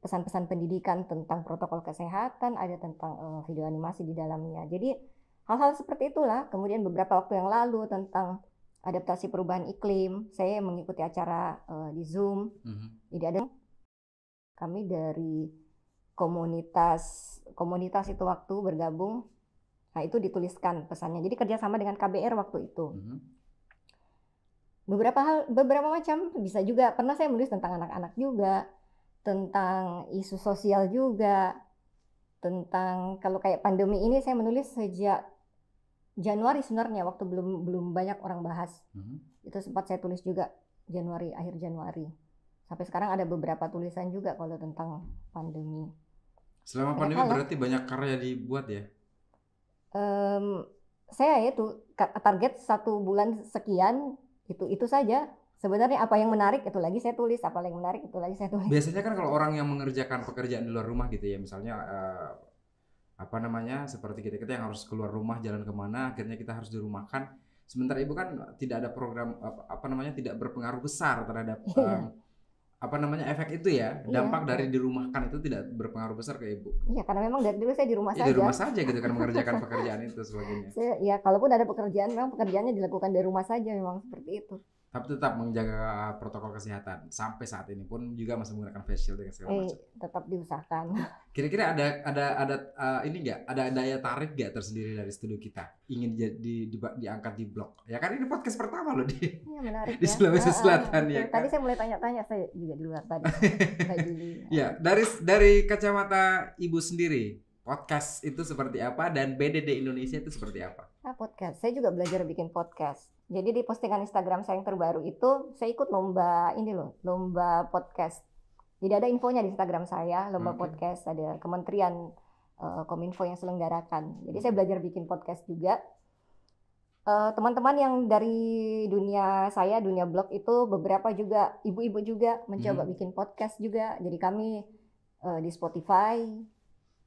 [0.00, 4.66] pesan-pesan pendidikan tentang protokol kesehatan, ada tentang eh, video animasi di dalamnya.
[4.66, 5.11] Jadi
[5.46, 6.46] hal-hal seperti itulah.
[6.50, 8.42] Kemudian beberapa waktu yang lalu tentang
[8.82, 12.50] adaptasi perubahan iklim, saya mengikuti acara eh, di Zoom.
[12.62, 12.88] Mhm.
[13.14, 13.40] Jadi ada
[14.58, 15.50] kami dari
[16.14, 17.02] komunitas
[17.58, 19.26] komunitas itu waktu bergabung.
[19.92, 21.20] Nah itu dituliskan pesannya.
[21.22, 22.86] Jadi kerjasama dengan KBR waktu itu.
[22.94, 23.18] Mhm.
[24.82, 26.90] Beberapa hal, beberapa macam bisa juga.
[26.94, 28.66] Pernah saya menulis tentang anak-anak juga,
[29.22, 31.54] tentang isu sosial juga,
[32.42, 35.22] tentang kalau kayak pandemi ini saya menulis sejak
[36.12, 38.72] Januari sebenarnya waktu belum belum banyak orang bahas.
[38.92, 39.48] Mhm.
[39.48, 40.52] Itu sempat saya tulis juga
[40.86, 42.04] Januari akhir Januari.
[42.66, 45.88] Sampai sekarang ada beberapa tulisan juga kalau tentang pandemi.
[46.62, 48.86] selama pandemi berarti banyak karya dibuat ya
[49.92, 50.64] Em,
[51.10, 54.16] saya itu ka- target satu bulan sekian
[54.48, 55.28] itu itu saja.
[55.58, 58.66] Sebenarnya apa yang menarik itu lagi saya tulis, apa yang menarik itu lagi saya tulis.
[58.66, 62.30] biasanya kan kalau orang yang mengerjakan pekerjaan di luar rumah gitu ya misalnya eh,
[63.22, 66.68] apa namanya seperti kita kita yang harus keluar rumah jalan ke mana akhirnya kita harus
[66.68, 67.30] dirumahkan
[67.64, 72.10] sementara ibu kan tidak ada program apa, apa namanya tidak berpengaruh besar terhadap em,
[72.82, 74.48] apa namanya efek itu ya Iya, dampak iya.
[74.50, 77.94] dari dirumahkan itu tidak berpengaruh besar ke ibu Iya, karena memang dari dulu saya di
[77.94, 78.28] rumah ya saja.
[78.28, 82.34] di rumah saja gitu kan mengerjakan pekerjaan itu sebagainya Saya, ya kalaupun ada pekerjaan, memang
[82.34, 84.54] pekerjaannya dilakukan dari rumah saja memang seperti itu.
[84.92, 89.32] Tapi tetap menjaga protokol kesehatan sampai saat ini pun juga masih menggunakan face shield dengan
[89.32, 90.84] segala Eh, macam tetap diusahakan.
[91.34, 93.40] Kira-kira ada ada ada uh, ini enggak?
[93.48, 95.64] Ada daya tarik enggak tersendiri dari studio kita?
[95.88, 97.88] Ingin jadi di, di- diangkat di blog.
[97.88, 99.16] Ya kan ini podcast pertama loh di.
[99.16, 100.12] Iya menarik Di ya.
[100.12, 101.40] Sulawesi ah, Selatan, ya kan?
[101.40, 103.24] Tadi saya mulai tanya-tanya, saya juga di luar tadi.
[104.04, 104.30] Juli.
[104.52, 110.60] Ya, dari dari kacamata Ibu sendiri, podcast itu seperti apa dan BDD Indonesia itu seperti
[110.60, 110.90] apa?
[111.02, 111.62] Ah, podcast.
[111.62, 113.10] Saya juga belajar bikin podcast.
[113.26, 118.20] Jadi di postingan Instagram saya yang terbaru itu, saya ikut lomba ini loh, lomba podcast.
[118.82, 120.66] Jadi ada infonya di Instagram saya, lomba Oke.
[120.68, 122.10] podcast, ada Kementerian
[122.58, 124.26] eh, Kominfo yang selenggarakan.
[124.26, 125.78] Jadi saya belajar bikin podcast juga.
[127.02, 128.36] Eh, Teman-teman yang dari
[128.86, 132.90] dunia saya, dunia blog itu beberapa juga ibu-ibu juga mencoba Mhm.
[132.90, 133.98] bikin podcast juga.
[133.98, 134.48] Jadi kami
[135.22, 136.18] eh, di Spotify,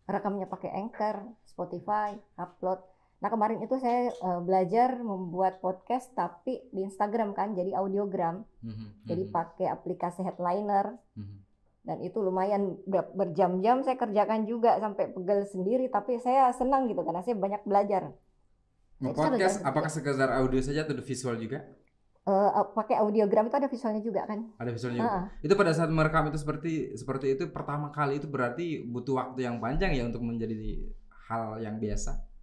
[0.05, 2.81] rekamnya pakai Anchor, Spotify, upload.
[3.21, 8.45] Nah kemarin itu saya eh, belajar membuat podcast tapi di Instagram kan, jadi audiogram.
[8.61, 11.37] Mhm, Jadi mhm, pakai aplikasi Headliner mhm.
[11.85, 17.01] dan itu lumayan ber- berjam-jam saya kerjakan juga sampai pegel sendiri tapi saya senang gitu
[17.01, 18.13] karena saya banyak belajar.
[19.01, 21.65] Nge-podcast saya apakah sekedar audio saja atau visual juga?
[22.25, 24.49] Eh, pakai audiogram itu ada visualnya juga kan?
[24.57, 25.13] Ada visualnya juga.
[25.13, 29.45] Ah, Itu pada saat merekam itu seperti seperti itu pertama kali itu berarti butuh waktu
[29.45, 30.89] yang panjang ya untuk menjadi
[31.23, 32.33] hal yang biasa.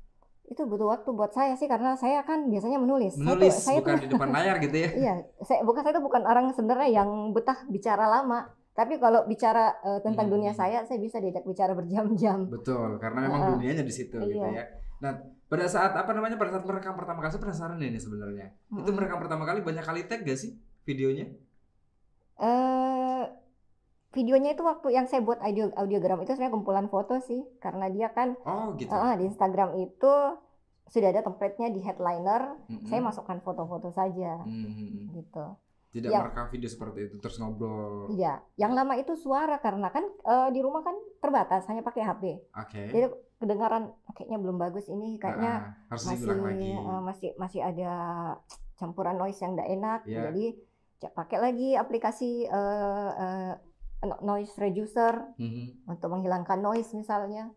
[0.45, 3.15] itu butuh waktu buat saya sih karena saya kan biasanya menulis.
[3.15, 4.91] Saya tuh- Menulis saya bukan tuh, di depan layar gitu ya.
[5.03, 8.39] iya, saya bukan saya tuh bukan orang sebenarnya yang betah bicara lama.
[8.71, 10.35] Tapi kalau bicara eh, tentang Hmm.
[10.35, 12.47] dunia saya, saya bisa diajak bicara berjam-jam.
[12.49, 14.61] Betul, karena memang Ah, dunianya di situ gitu iya.
[14.61, 14.65] ya.
[15.03, 15.13] Nah,
[15.51, 18.55] pada saat apa namanya pada saat merekam pertama kali saya penasaran nih sebenarnya.
[18.71, 18.95] Itu Mm-mm.
[18.95, 20.55] merekam pertama kali banyak kali tag gak sih
[20.87, 21.27] videonya?
[22.39, 23.23] Eh,
[24.15, 28.15] videonya itu waktu yang saya buat audio audiogram itu sebenarnya kumpulan foto sih, karena dia
[28.15, 28.95] kan Oh, gitu.
[28.95, 30.13] Ah, di Instagram itu
[30.89, 32.57] sudah ada template-nya di headliner.
[32.71, 32.87] Mm-mm.
[32.87, 35.19] Saya masukkan foto-foto saja Mhm.
[35.19, 35.47] gitu.
[35.93, 38.09] Tidak yang- merekam video seperti itu terus ngobrol.
[38.11, 42.25] Iya, yang lama itu suara karena kan eh, di rumah kan terbatas hanya pakai HP.
[42.51, 42.83] Oke.
[42.89, 46.73] Jadi kedengaran kayaknya belum bagus ini kayaknya Ah, harus masih lagi.
[46.73, 47.93] eh, masih masih ada
[48.75, 50.01] campuran noise yang tidak enak.
[50.05, 50.21] Iya.
[50.27, 50.45] Jadi
[51.05, 53.53] pakai lagi aplikasi eh,
[54.03, 55.87] no- noise reducer Mhm.
[55.87, 57.53] untuk menghilangkan noise misalnya.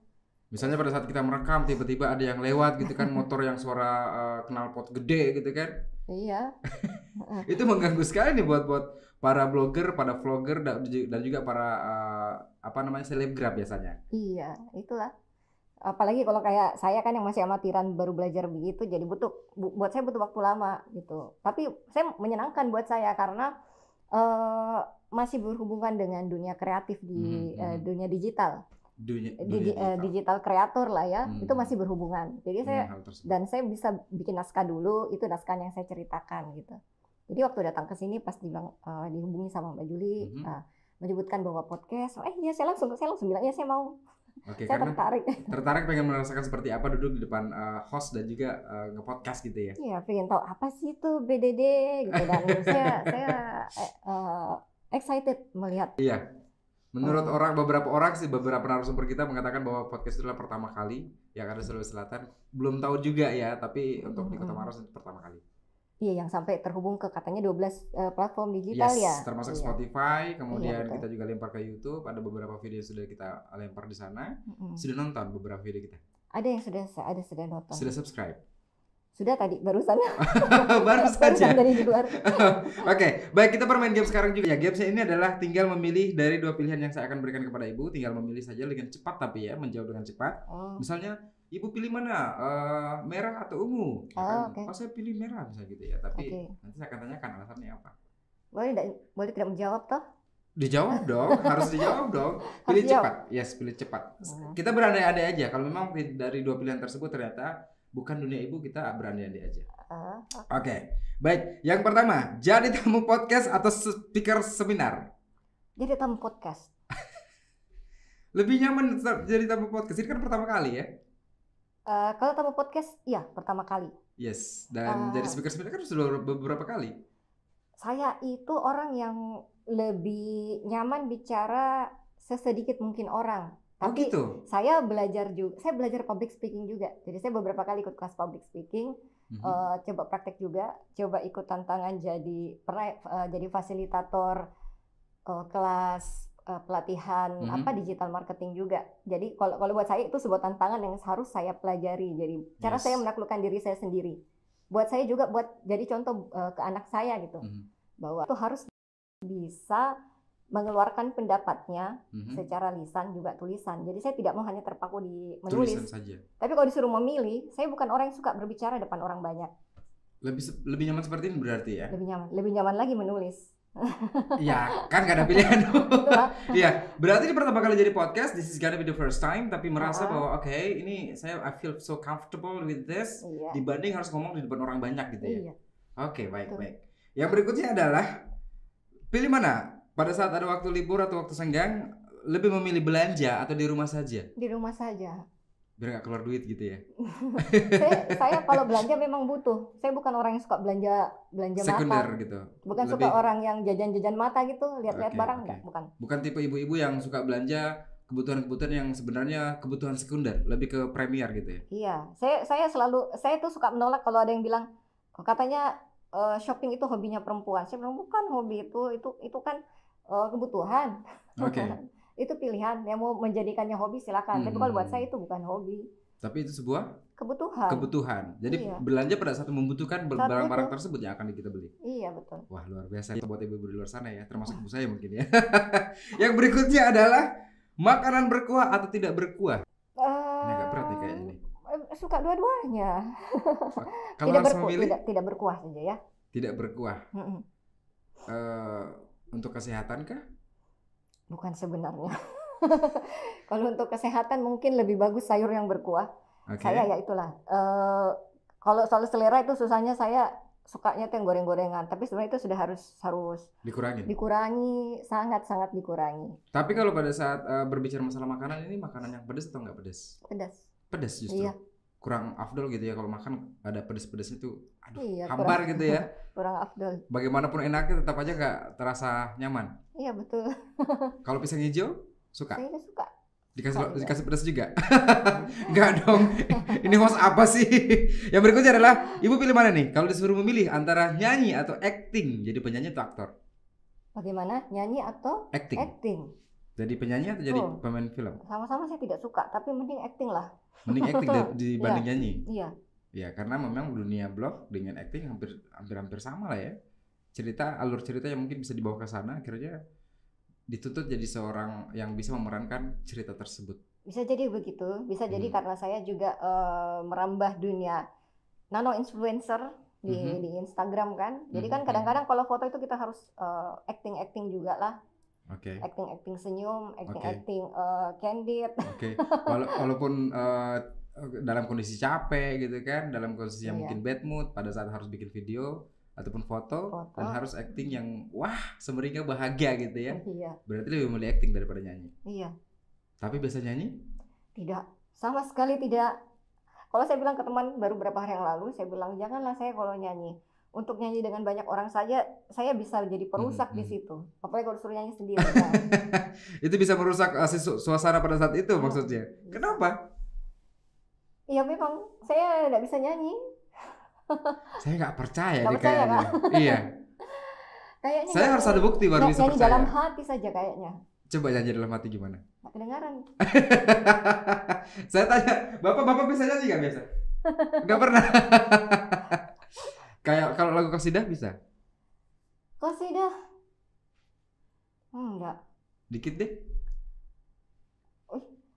[0.53, 4.39] Misalnya pada saat kita merekam tiba-tiba ada yang lewat gitu kan motor yang suara eh,
[4.49, 5.69] knalpot gede gitu kan.
[6.05, 6.53] Iya.
[7.51, 8.85] Itu mengganggu sekali nih buat buat
[9.17, 14.05] para blogger, pada vlogger dan ju- dan juga para eh, apa namanya selebgram biasanya.
[14.13, 15.09] Iya, itulah.
[15.81, 19.93] Apalagi kalau kayak saya kan yang masih amatiran baru belajar begitu, jadi butuh bu- buat
[19.93, 21.37] saya butuh waktu lama gitu.
[21.45, 23.53] Tapi saya menyenangkan buat saya karena
[24.13, 24.79] eh,
[25.13, 27.81] masih berhubungan dengan dunia kreatif di eh, mhm.
[27.85, 31.39] dunia digital, Dunia, dunia eh, digital kreator lah ya, Hmm.
[31.39, 32.39] itu masih berhubungan.
[32.41, 32.83] Jadi saya
[33.23, 36.79] dan saya bisa bikin naskah dulu, itu naskah yang saya ceritakan gitu.
[37.25, 40.43] Jadi waktu datang ke sini pas dibilang eh, dihubungi sama Mbak Juli, Mhm.
[40.43, 40.61] eh,
[40.97, 43.99] menyebutkan bahwa podcast, eh iya saya langsung saya langsung bilang ya saya mau,
[44.45, 45.23] Oke, saya karena tertarik.
[45.45, 49.59] tertarik pengen merasakan seperti apa duduk di depan eh, host dan juga eh, nge-podcast gitu
[49.61, 49.73] ya.
[49.75, 51.61] Iya, pengen tahu apa sih itu BDD
[52.05, 53.35] gitu dan saya saya
[54.05, 54.53] eh,
[54.93, 55.91] excited melihat.
[55.97, 56.31] Iya.
[56.95, 57.35] Menurut Oh.
[57.35, 61.45] orang beberapa orang sih beberapa narasumber kita mengatakan bahwa podcast itu adalah pertama kali yang
[61.45, 62.23] ada di Sulawesi Selatan.
[62.49, 64.57] Belum tahu juga ya, tapi untuk di Kota Mhm.
[64.57, 65.43] Maros itu pertama kali.
[65.95, 69.15] Iya, yang sampai terhubung ke katanya 12 eh, platform digital yes, ya.
[69.23, 69.61] termasuk Iya.
[69.61, 70.95] Spotify, kemudian betul.
[70.97, 74.39] kita juga lempar ke YouTube, ada beberapa video yang sudah kita lempar di sana.
[74.45, 74.75] Mm-mm.
[74.75, 75.95] Sudah nonton beberapa video kita.
[76.31, 77.75] Ada yang sudah ada sudah nonton.
[77.75, 78.35] Sudah subscribe.
[79.15, 79.95] Sudah tadi barusan
[80.83, 81.55] Baru saja.
[81.55, 82.03] dari di luar.
[82.91, 84.59] Oke, baik kita bermain game sekarang juga ya.
[84.59, 87.87] Gamesnya ini adalah tinggal memilih dari dua pilihan yang saya akan berikan kepada ibu.
[87.87, 90.43] Tinggal memilih saja dengan cepat tapi ya, menjawab dengan cepat.
[90.45, 91.15] Oh, Misalnya
[91.47, 92.35] ibu pilih mana?
[92.35, 94.11] Eh, merah atau ungu?
[94.11, 94.51] Ya Oh, kan?
[94.51, 94.61] oke.
[94.67, 95.97] Oh, saya pilih merah misalnya gitu ya.
[95.97, 96.41] Tapi Oke.
[96.59, 97.91] nanti saya akan tanyakan alasannya apa.
[98.51, 100.03] boleh tidak boleh tidak menjawab toh?
[100.55, 102.33] Dijawab dong, harus dijawab dong.
[102.39, 103.03] Harus Pilih dijawab.
[103.05, 103.15] cepat.
[103.27, 104.03] Yes, pilih cepat.
[104.17, 104.51] Hmm.
[104.51, 105.45] Kita berandai-andai aja.
[105.47, 109.63] Kalau memang dari dua pilihan tersebut ternyata bukan dunia ibu, kita berandai-andai aja.
[109.87, 110.19] Ah,
[110.51, 110.91] Oke.
[111.15, 115.15] Baik, yang pertama, jadi tamu podcast atau speaker seminar.
[115.75, 116.67] jadi tamu podcast.
[118.37, 119.95] Lebih nyaman jadi tamu podcast.
[119.95, 120.85] Ini kan pertama kali ya.
[121.85, 123.87] Eh, kalau tamu podcast, iya pertama kali.
[124.15, 125.11] Yes, dan Ah.
[125.11, 126.91] jadi speaker seminar kan sudah beberapa kali.
[127.75, 129.15] Saya itu orang yang
[129.67, 133.55] lebih nyaman bicara sesedikit mungkin orang.
[133.75, 134.47] Oh Tapi gitu.
[134.47, 136.95] saya belajar juga, saya belajar public speaking juga.
[137.03, 138.95] Jadi saya beberapa kali ikut kelas public speaking,
[139.27, 139.43] Mhm.
[139.43, 144.47] eh, coba praktek juga, coba ikut tantangan jadi pernah eh, jadi fasilitator
[145.27, 146.05] eh, kelas
[146.45, 147.51] eh, pelatihan Mhm.
[147.51, 148.79] apa digital marketing juga.
[149.03, 152.15] Jadi kalau kalau buat saya itu sebuah tantangan yang harus saya pelajari.
[152.15, 152.83] Jadi cara Yes.
[152.85, 154.23] saya menaklukkan diri saya sendiri.
[154.71, 157.61] Buat saya juga buat jadi contoh eh, ke anak saya gitu Mhm.
[157.99, 158.61] bahwa itu harus
[159.19, 159.99] bisa
[160.47, 162.35] mengeluarkan pendapatnya Mhm.
[162.35, 163.81] secara lisan juga tulisan.
[163.81, 165.89] Jadi saya tidak mau hanya terpaku di Tulisan menulis.
[165.89, 166.15] saja.
[166.37, 169.49] Tapi kalau disuruh memilih, saya bukan orang yang suka berbicara depan orang banyak.
[170.21, 171.87] Lebih lebih nyaman seperti ini berarti ya.
[171.89, 173.37] Lebih nyaman, lebih nyaman lagi menulis.
[174.37, 175.59] Iya, kan gak ada pilihan.
[176.55, 178.31] Iya, berarti ini pertama kali jadi podcast.
[178.31, 179.49] This is gonna be the first time.
[179.49, 180.09] Tapi merasa Ah.
[180.09, 183.51] bahwa oke, ini saya I feel so comfortable with this Iya.
[183.51, 185.39] dibanding harus ngomong di depan orang banyak gitu ya.
[185.41, 185.53] Iya.
[186.01, 186.59] Oke, baik Betul.
[186.61, 186.75] baik.
[187.13, 188.05] Yang berikutnya adalah
[189.09, 189.75] pilih mana?
[189.95, 191.87] Pada saat ada waktu libur atau waktu senggang,
[192.27, 194.27] lebih memilih belanja atau di rumah saja?
[194.35, 195.23] Di rumah saja.
[195.75, 196.79] biar nggak keluar duit gitu ya.
[197.83, 199.75] saya, saya kalau belanja memang butuh.
[199.83, 202.15] Saya bukan orang yang suka belanja belanja Sekunder mata.
[202.15, 202.39] gitu.
[202.63, 205.83] Bukan Lebih- suka orang yang jajan-jajan mata gitu, lihat-lihat Oke, barang enggak, bukan.
[205.99, 211.49] Bukan tipe ibu-ibu yang suka belanja kebutuhan-kebutuhan yang sebenarnya kebutuhan sekunder, lebih ke premier gitu
[211.51, 211.61] ya.
[211.67, 214.71] Iya, saya saya selalu saya tuh suka menolak kalau ada yang bilang
[215.11, 215.75] katanya
[216.09, 217.67] eh, shopping itu hobinya perempuan.
[217.67, 219.59] Saya bilang bukan hobi itu itu itu kan
[220.05, 220.89] eh, kebutuhan.
[221.41, 221.63] Oke.
[222.15, 224.39] itu pilihan yang mau menjadikannya hobi silakan.
[224.41, 224.93] Tapi kalau buat Hmm.
[224.93, 225.83] saya itu bukan hobi,
[226.17, 227.67] Tapi itu sebuah kebutuhan.
[227.69, 228.23] kebutuhan.
[228.39, 228.79] Jadi Iya.
[228.79, 229.51] belanja pada saat
[230.15, 231.67] Saat barang-barang tersebut yang akan kita beli.
[231.83, 232.39] iya betul.
[232.47, 235.27] Wah luar biasa buat ibu-ibu di luar sana ya, termasuk ibu saya mungkin ya.
[236.23, 237.23] yang berikutnya adalah
[237.75, 239.67] makanan berkuah atau tidak berkuah.
[239.93, 241.35] Ini agak berat nih kayaknya
[241.93, 243.11] Suka dua-duanya.
[244.15, 245.95] Kalau tidak harus berkuah, memilih, tidak tidak berkuah saja ya.
[246.31, 246.97] tidak berkuah.
[247.11, 247.39] Mm-mm.
[248.25, 248.83] Eh,
[249.31, 250.21] untuk kesehatan kah?
[251.29, 252.13] Bukan sebenarnya.
[253.49, 256.09] kalau untuk kesehatan mungkin lebih bagus sayur yang berkuah.
[256.45, 256.61] Oke.
[256.61, 257.33] Saya ya itulah.
[257.49, 258.09] eh
[258.61, 260.33] kalau soal selera itu susahnya saya
[260.65, 261.85] sukanya tuh yang goreng-gorengan.
[261.85, 264.09] Tapi sebenarnya itu sudah harus harus Dikurangin.
[264.09, 266.33] dikurangi, sangat-sangat dikurangi.
[266.49, 270.17] Tapi kalau pada saat eh, berbicara masalah makanan ini makanan yang pedas atau nggak pedas?
[270.25, 270.55] Pedas.
[270.89, 271.45] Pedas justru.
[271.45, 271.53] Iya.
[272.05, 276.01] Kurang afdol gitu ya kalau makan ada pedas-pedasnya tuh aduh Iya, hambar kurang, gitu ya.
[276.37, 276.93] kurang afdol.
[277.09, 279.73] Bagaimanapun enaknya tetap aja nggak terasa nyaman.
[279.97, 280.45] Iya betul.
[281.25, 283.05] Kalau pisang hijau suka Saya suka.
[283.55, 284.65] dikasih Suka dikasih pedas juga.
[285.65, 286.27] Enggak dong.
[286.77, 287.65] Ini host apa sih?
[288.29, 289.89] Yang berikutnya adalah ibu pilih mana nih?
[289.89, 293.29] Kalau disuruh memilih antara nyanyi atau acting, jadi penyanyi atau aktor?
[294.11, 295.79] Bagaimana nyanyi atau Acting.
[295.79, 296.19] acting?
[296.75, 297.79] Jadi penyanyi atau jadi Oh.
[297.79, 298.35] pemain film?
[298.43, 300.51] Sama-sama saya tidak suka, tapi mending acting lah.
[300.83, 302.33] Mending acting dibanding nyanyi.
[302.51, 302.69] Iya.
[303.15, 306.75] Ya, karena memang dunia blog dengan acting hampir hampir hampir sama lah ya.
[307.31, 309.87] Cerita alur cerita yang mungkin bisa dibawa ke sana akhirnya
[310.65, 313.79] dituntut jadi seorang yang bisa memerankan cerita tersebut.
[314.03, 315.55] Bisa jadi begitu, bisa jadi Hmm.
[315.55, 318.03] karena saya juga eh, merambah dunia
[318.67, 319.63] nano influencer
[320.03, 320.37] di Mhm.
[320.37, 321.33] di Instagram kan.
[321.49, 321.87] Jadi kan Mhm.
[321.87, 323.31] kadang-kadang kalau foto itu kita harus
[323.87, 324.93] acting acting juga lah,
[325.47, 325.77] Oke.
[325.77, 327.31] acting acting senyum, acting Oke.
[327.31, 328.71] acting eh, candid.
[328.73, 329.09] Oke,
[329.51, 330.77] Wala- walaupun eh,
[331.39, 333.81] dalam kondisi capek gitu kan, dalam kondisi yang Iya.
[333.85, 337.13] mungkin bad mood pada saat harus bikin video ataupun foto, Foto.
[337.13, 340.13] dan harus acting yang wah semeringah bahagia gitu ya.
[340.17, 342.09] Iya, Berarti lebih memilih acting daripada nyanyi.
[342.25, 342.49] iya,
[343.17, 343.95] Tapi biasa nyanyi?
[344.51, 346.15] tidak sama sekali tidak.
[346.87, 349.91] Kalau saya bilang ke teman baru beberapa hari yang lalu, saya bilang janganlah saya kalau
[349.93, 350.39] nyanyi.
[350.75, 353.89] Untuk nyanyi dengan banyak orang saja, saya bisa jadi perusak Mhm, di mhm.
[353.89, 354.15] situ.
[354.39, 355.39] Apalagi kalau suruh nyanyi sendiri.
[355.55, 355.71] Nah,
[356.59, 359.23] Itu bisa merusak eh, su- suasana pada saat itu Oh, maksudnya.
[359.47, 360.11] Kenapa?
[361.45, 363.31] Iya memang saya tidak bisa nyanyi.
[364.77, 366.27] Saya nggak percaya Nggak nih percaya, kayaknya.
[366.63, 366.77] iya.
[367.97, 369.63] Kayaknya Saya harus ada bukti baru bisa percaya.
[369.63, 370.91] dalam hati saja kayaknya.
[371.25, 372.37] Coba nyanyi dalam hati gimana?
[372.59, 373.13] Nggak kedengaran.
[375.13, 377.01] Saya tanya, bapak-bapak bisa nyanyi nggak biasa?
[377.81, 378.23] Nggak pernah.
[380.25, 381.61] Kayak kalau lagu kasidah bisa?
[382.81, 383.33] Kosidah.
[385.13, 385.57] Hmm, enggak.
[386.09, 386.51] Dikit deh.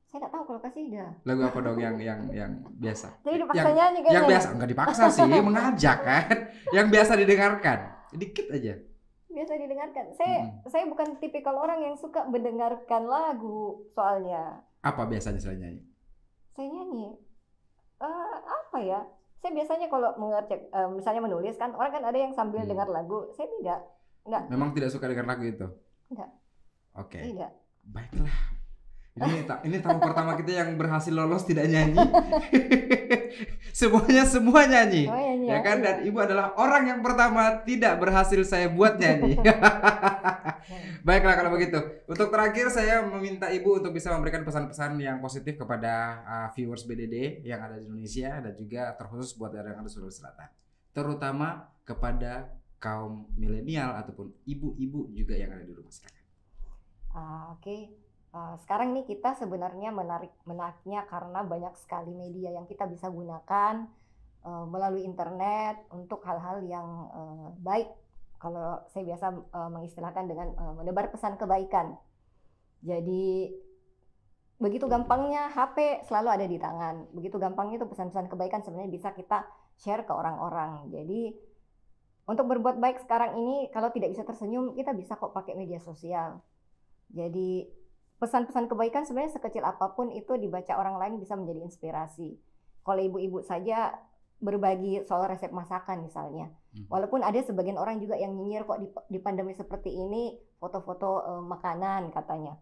[0.08, 1.10] Saya nggak tahu kalau kasidah.
[1.28, 3.20] Lagu apa dong yang yang yang biasa?
[3.28, 6.36] Jadi yang, nyanyi yang biasa nggak dipaksa sih, mengajak kan.
[6.72, 7.78] Yang biasa didengarkan.
[8.16, 8.74] Dikit aja.
[9.28, 10.04] Biasa didengarkan.
[10.16, 14.64] Saya saya bukan tipikal orang yang suka mendengarkan lagu soalnya.
[14.80, 15.82] Apa biasanya selain nyanyi?
[16.56, 17.08] Saya nyanyi.
[18.00, 19.00] Eh, apa ya?
[19.38, 22.70] Saya biasanya kalau mengerjakan, eh, misalnya menulis kan, orang kan ada yang sambil Hmm.
[22.70, 23.30] dengar lagu.
[23.32, 23.80] Saya tidak,
[24.52, 25.66] Memang tidak suka dengar lagu itu?
[26.10, 26.30] Enggak.
[26.98, 27.20] Oke.
[27.22, 27.52] tidak.
[27.86, 28.57] Baiklah.
[29.18, 31.98] Ini ta- ini tamu pertama kita yang berhasil lolos tidak nyanyi.
[33.78, 35.06] Semuanya semua nyanyi.
[35.06, 35.84] Oh, nyanyi Ya kan iya.
[35.84, 39.38] dan ibu adalah orang yang pertama tidak berhasil saya buat nyanyi.
[41.06, 41.78] Baiklah kalau begitu.
[42.06, 47.42] Untuk terakhir saya meminta ibu untuk bisa memberikan pesan-pesan yang positif kepada uh, viewers BDD
[47.46, 50.48] yang ada di Indonesia dan juga terkhusus buat yang ada di Sulawesi Selatan.
[50.92, 56.24] Terutama kepada kaum milenial ataupun ibu-ibu juga yang ada di rumah silakan.
[57.10, 57.90] Ah, Oke,
[58.28, 63.88] Ah, sekarang nih kita sebenarnya menarik menariknya karena banyak sekali media yang kita bisa gunakan
[64.44, 67.88] eh, melalui internet untuk hal-hal yang eh, baik.
[68.38, 71.96] Kalau saya biasa eh, mengistilahkan dengan eh, menebar pesan kebaikan.
[72.84, 73.48] Jadi
[74.58, 77.08] begitu gampangnya HP selalu ada di tangan.
[77.16, 79.48] Begitu gampangnya itu pesan-pesan kebaikan sebenarnya bisa kita
[79.80, 80.84] share ke orang-orang.
[80.92, 81.32] Jadi
[82.28, 86.44] untuk berbuat baik sekarang ini kalau tidak bisa tersenyum kita bisa kok pakai media sosial.
[87.08, 87.77] Jadi
[88.18, 92.34] pesan-pesan kebaikan sebenarnya sekecil apa pun itu dibaca orang lain bisa menjadi inspirasi.
[92.82, 93.94] Kalau ibu-ibu saja
[94.38, 96.50] berbagi soal resep masakan misalnya.
[96.74, 96.86] Mhm.
[96.90, 101.42] Walaupun ada sebagian orang juga yang nyinyir kok di, di pandemi seperti ini foto-foto eh,
[101.42, 102.54] makanan katanya.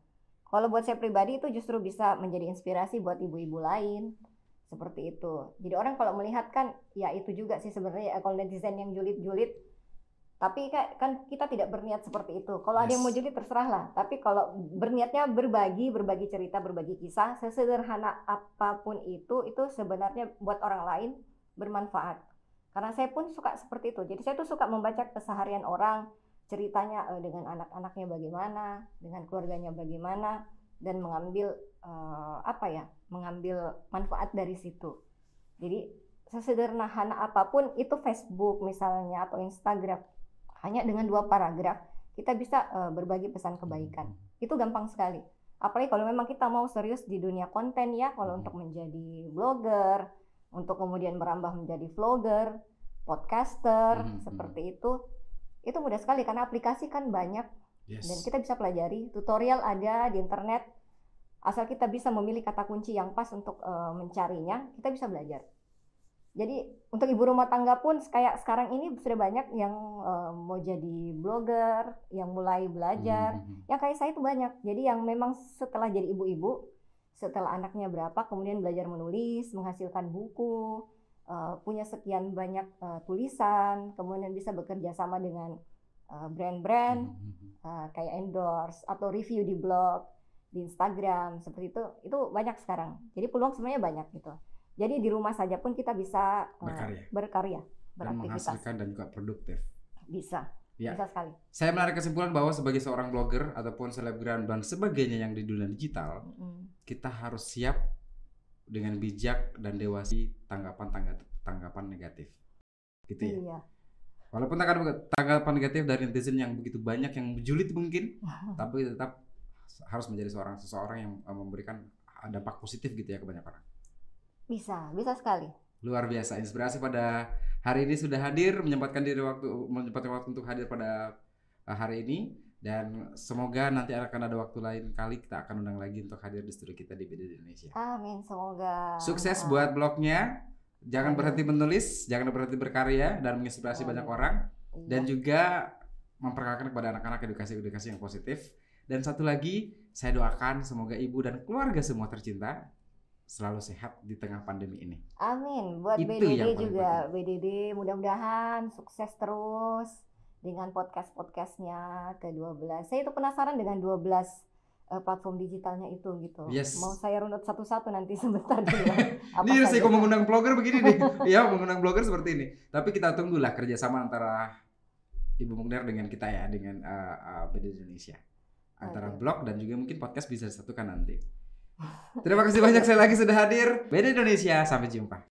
[0.47, 4.15] Kalau buat saya pribadi itu justru bisa menjadi inspirasi buat ibu-ibu lain
[4.71, 5.53] seperti itu.
[5.63, 9.53] Jadi orang kalau melihat kan ya itu juga sih sebenarnya ya, kalau netizen yang julid-julid
[10.37, 12.61] tapi kan kita tidak berniat seperti itu.
[12.61, 12.85] Kalau yes.
[12.85, 13.85] ada yang mau julid terserah lah.
[13.97, 20.61] Tapi kalau berniatnya berbagi, berbagi cerita, berbagi kisah, sesederhana apa pun itu, itu sebenarnya buat
[20.61, 21.11] orang lain
[21.57, 22.21] bermanfaat.
[22.77, 24.05] Karena saya pun suka seperti itu.
[24.05, 26.13] Jadi saya tuh suka membaca keseharian orang,
[26.53, 30.45] ceritanya uh, dengan anak-anaknya bagaimana, dengan keluarganya bagaimana,
[30.85, 35.01] dan mengambil uh, apa ya, mengambil manfaat dari situ.
[35.57, 35.89] Jadi
[36.29, 40.05] sesederhana apa pun itu Facebook misalnya atau Instagram
[40.67, 41.79] hanya dengan dua paragraf
[42.17, 44.09] kita bisa uh, berbagi pesan kebaikan.
[44.09, 44.43] Hmm.
[44.43, 45.21] Itu gampang sekali.
[45.61, 48.41] Apalagi kalau memang kita mau serius di dunia konten ya, kalau hmm.
[48.43, 50.09] untuk menjadi blogger,
[50.57, 52.57] untuk kemudian merambah menjadi vlogger,
[53.05, 54.25] podcaster, hmm.
[54.25, 55.05] seperti itu,
[55.63, 57.45] itu mudah sekali karena aplikasi kan banyak
[57.85, 58.09] yes.
[58.09, 59.13] dan kita bisa pelajari.
[59.13, 60.65] Tutorial ada di internet.
[61.47, 65.47] Asal kita bisa memilih kata kunci yang pas untuk uh, mencarinya, kita bisa belajar.
[66.37, 69.73] Jadi untuk ibu rumah tangga pun kayak sekarang ini sudah banyak yang
[70.05, 73.41] uh, mau jadi blogger, yang mulai belajar.
[73.41, 73.65] Hmm.
[73.73, 74.53] Yang kayak saya itu banyak.
[74.61, 76.69] Jadi yang memang setelah jadi ibu-ibu,
[77.17, 80.85] setelah anaknya berapa, kemudian belajar menulis, menghasilkan buku,
[81.25, 85.57] uh, punya sekian banyak uh, tulisan, kemudian bisa bekerja sama dengan
[86.07, 90.07] brand-brand uh, uh, kayak endorse atau review di blog,
[90.55, 91.83] di Instagram seperti itu.
[92.07, 93.01] Itu banyak sekarang.
[93.17, 94.37] Jadi peluang sebenarnya banyak gitu.
[94.77, 97.61] Jadi di rumah saja pun kita bisa eh, berkarya, uh, berkarya
[97.97, 99.59] dan menghasilkan dan juga produktif.
[100.05, 100.53] Bisa.
[100.77, 100.93] Ya.
[100.93, 101.33] Bisa sekali.
[101.49, 106.29] Saya menarik kesimpulan bahwa sebagai seorang blogger ataupun selebgram dan sebagainya yang di dunia digital,
[106.37, 106.85] mm.
[106.85, 107.81] kita harus siap
[108.69, 112.29] dengan bijak dan dewasi tanggapan tanggapan negatif.
[113.09, 113.33] Gitu ya.
[113.41, 113.59] Iya.
[114.29, 114.61] Walaupun
[115.17, 118.21] tanggapan negatif dari netizen yang begitu banyak yang menjulit mungkin,
[118.61, 119.25] tapi tetap
[119.89, 121.77] harus menjadi seorang seseorang yang eh, memberikan
[122.29, 123.65] dampak positif gitu ya ke banyak orang.
[124.47, 125.51] Bisa, bisa sekali.
[125.83, 126.39] Luar biasa.
[126.39, 127.35] Inspirasi pada
[127.67, 131.19] hari ini sudah hadir, menyempatkan diri waktu menyempatkan waktu untuk hadir pada
[131.67, 132.19] uh, hari ini
[132.63, 136.51] dan semoga nanti akan ada waktu lain kali kita akan undang lagi untuk hadir di
[136.55, 137.71] studio kita di BD Indonesia.
[137.75, 138.99] Amin, semoga.
[139.03, 140.47] Sukses buat blognya.
[140.87, 141.19] Jangan Amin.
[141.19, 143.91] berhenti menulis, jangan berhenti berkarya dan menginspirasi Amin.
[143.95, 144.35] banyak orang
[144.79, 144.87] iya.
[144.87, 145.43] dan juga
[146.23, 148.55] memperkenalkan kepada anak-anak edukasi-edukasi yang positif.
[148.87, 152.71] Dan satu lagi, saya doakan semoga ibu dan keluarga semua tercinta
[153.27, 155.03] selalu sehat di tengah pandemi ini.
[155.19, 155.83] Amin.
[155.83, 157.43] Buat Itu BDD juga, penting.
[157.43, 159.91] BDD mudah-mudahan sukses terus
[160.41, 162.87] dengan podcast-podcastnya ke-12.
[162.87, 164.23] Saya itu penasaran dengan 12 uh,
[164.95, 166.47] eh, platform digitalnya itu gitu.
[166.55, 166.79] Yes.
[166.79, 168.95] Mau saya runut satu-satu nanti sebentar dulu.
[169.51, 170.97] ini saya kok mengundang blogger begini nih.
[171.35, 172.47] ya, mengundang blogger seperti ini.
[172.71, 174.55] Tapi kita tunggulah kerjasama antara
[175.37, 178.17] Ibu Mugner dengan kita ya, dengan uh, uh, BDD Indonesia.
[178.77, 179.19] Antara okay.
[179.19, 181.46] blog dan juga mungkin podcast bisa disatukan nanti.
[182.25, 183.85] Terima kasih banyak saya lagi sudah hadir.
[183.93, 185.27] Beda Indonesia, sampai jumpa.